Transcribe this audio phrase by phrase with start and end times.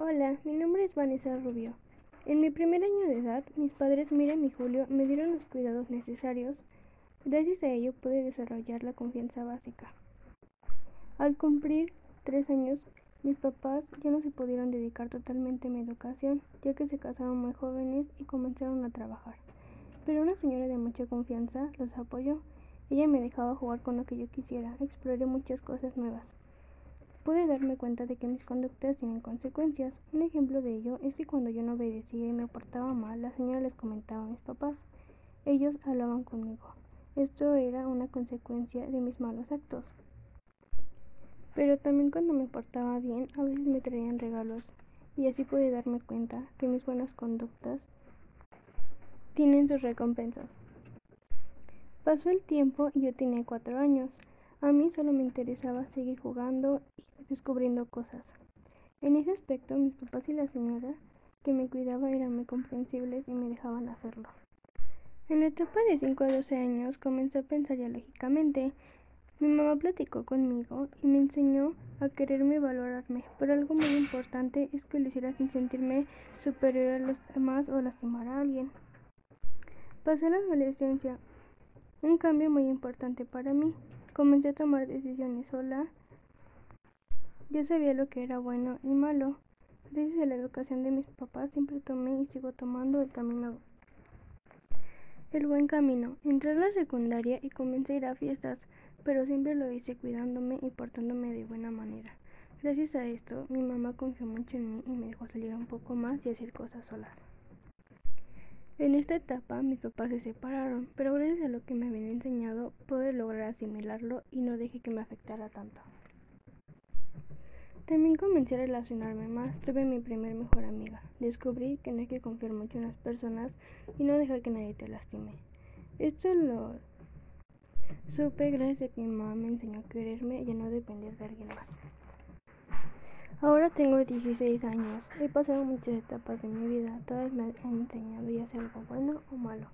[0.00, 1.72] Hola, mi nombre es Vanessa Rubio.
[2.24, 5.90] En mi primer año de edad, mis padres Miriam y Julio me dieron los cuidados
[5.90, 6.56] necesarios.
[7.24, 9.92] Gracias a ello pude desarrollar la confianza básica.
[11.18, 11.92] Al cumplir
[12.22, 12.78] tres años,
[13.24, 17.36] mis papás ya no se pudieron dedicar totalmente a mi educación, ya que se casaron
[17.38, 19.34] muy jóvenes y comenzaron a trabajar.
[20.06, 22.40] Pero una señora de mucha confianza los apoyó.
[22.88, 26.22] Ella me dejaba jugar con lo que yo quisiera, exploré muchas cosas nuevas.
[27.28, 29.92] Pude darme cuenta de que mis conductas tienen consecuencias.
[30.14, 33.32] Un ejemplo de ello es que cuando yo no obedecía y me portaba mal, la
[33.32, 34.78] señora les comentaba a mis papás.
[35.44, 36.68] Ellos hablaban conmigo.
[37.16, 39.84] Esto era una consecuencia de mis malos actos.
[41.54, 44.62] Pero también cuando me portaba bien, a veces me traían regalos
[45.14, 47.86] y así pude darme cuenta que mis buenas conductas
[49.34, 50.56] tienen sus recompensas.
[52.04, 54.16] Pasó el tiempo y yo tenía cuatro años.
[54.62, 56.80] A mí solo me interesaba seguir jugando
[57.17, 58.34] y descubriendo cosas.
[59.00, 60.94] En ese aspecto, mis papás y la señora
[61.44, 64.28] que me cuidaba eran muy comprensibles y me dejaban hacerlo.
[65.28, 68.72] En la etapa de 5 a 12 años comencé a pensar ya lógicamente.
[69.40, 74.68] Mi mamá platicó conmigo y me enseñó a quererme y valorarme, pero algo muy importante
[74.72, 76.06] es que lo hiciera sin sentirme
[76.42, 78.70] superior a los demás o lastimar a alguien.
[80.02, 81.18] Pasé la adolescencia,
[82.02, 83.74] un cambio muy importante para mí.
[84.14, 85.86] Comencé a tomar decisiones sola.
[87.58, 89.36] Yo sabía lo que era bueno y malo.
[89.90, 93.58] Gracias a la educación de mis papás siempre tomé y sigo tomando el camino.
[95.32, 96.18] El buen camino.
[96.24, 98.62] Entré a la secundaria y comencé a ir a fiestas,
[99.02, 102.14] pero siempre lo hice cuidándome y portándome de buena manera.
[102.62, 105.96] Gracias a esto, mi mamá confió mucho en mí y me dejó salir un poco
[105.96, 107.10] más y hacer cosas solas.
[108.78, 112.72] En esta etapa mis papás se separaron, pero gracias a lo que me habían enseñado
[112.86, 115.80] pude lograr asimilarlo y no dejé que me afectara tanto.
[117.88, 121.00] También comencé a relacionarme más, tuve mi primer mejor amiga.
[121.20, 123.50] Descubrí que no hay que confiar mucho en las personas
[123.98, 125.32] y no dejar que nadie te lastime.
[125.98, 126.74] Esto lo
[128.10, 131.24] supe gracias a que mi mamá me enseñó a quererme y a no depender de
[131.24, 131.80] alguien más.
[133.40, 135.08] Ahora tengo 16 años.
[135.18, 137.00] He pasado muchas etapas de mi vida.
[137.06, 139.66] Todas me han enseñado ya sea algo bueno o malo.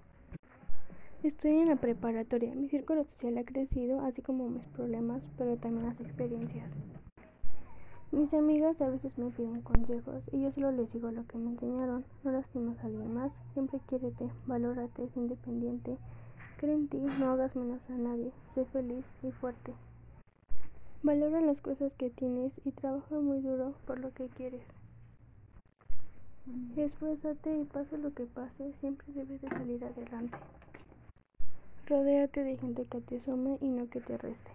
[1.24, 2.54] Estoy en la preparatoria.
[2.54, 6.78] Mi círculo social ha crecido, así como mis problemas, pero también las experiencias.
[8.14, 11.50] Mis amigas a veces me piden consejos y yo solo les digo lo que me
[11.50, 12.04] enseñaron.
[12.22, 13.32] No lastimas a alguien más.
[13.54, 15.98] Siempre quiérete, valórate, es independiente.
[16.58, 18.30] Cree en ti, no hagas menos a nadie.
[18.46, 19.74] Sé feliz y fuerte.
[21.02, 24.62] Valora las cosas que tienes y trabaja muy duro por lo que quieres.
[26.76, 30.38] Esfuérzate y pase lo que pase, siempre debes de salir adelante.
[31.88, 34.52] Rodéate de gente que te sume y no que te reste.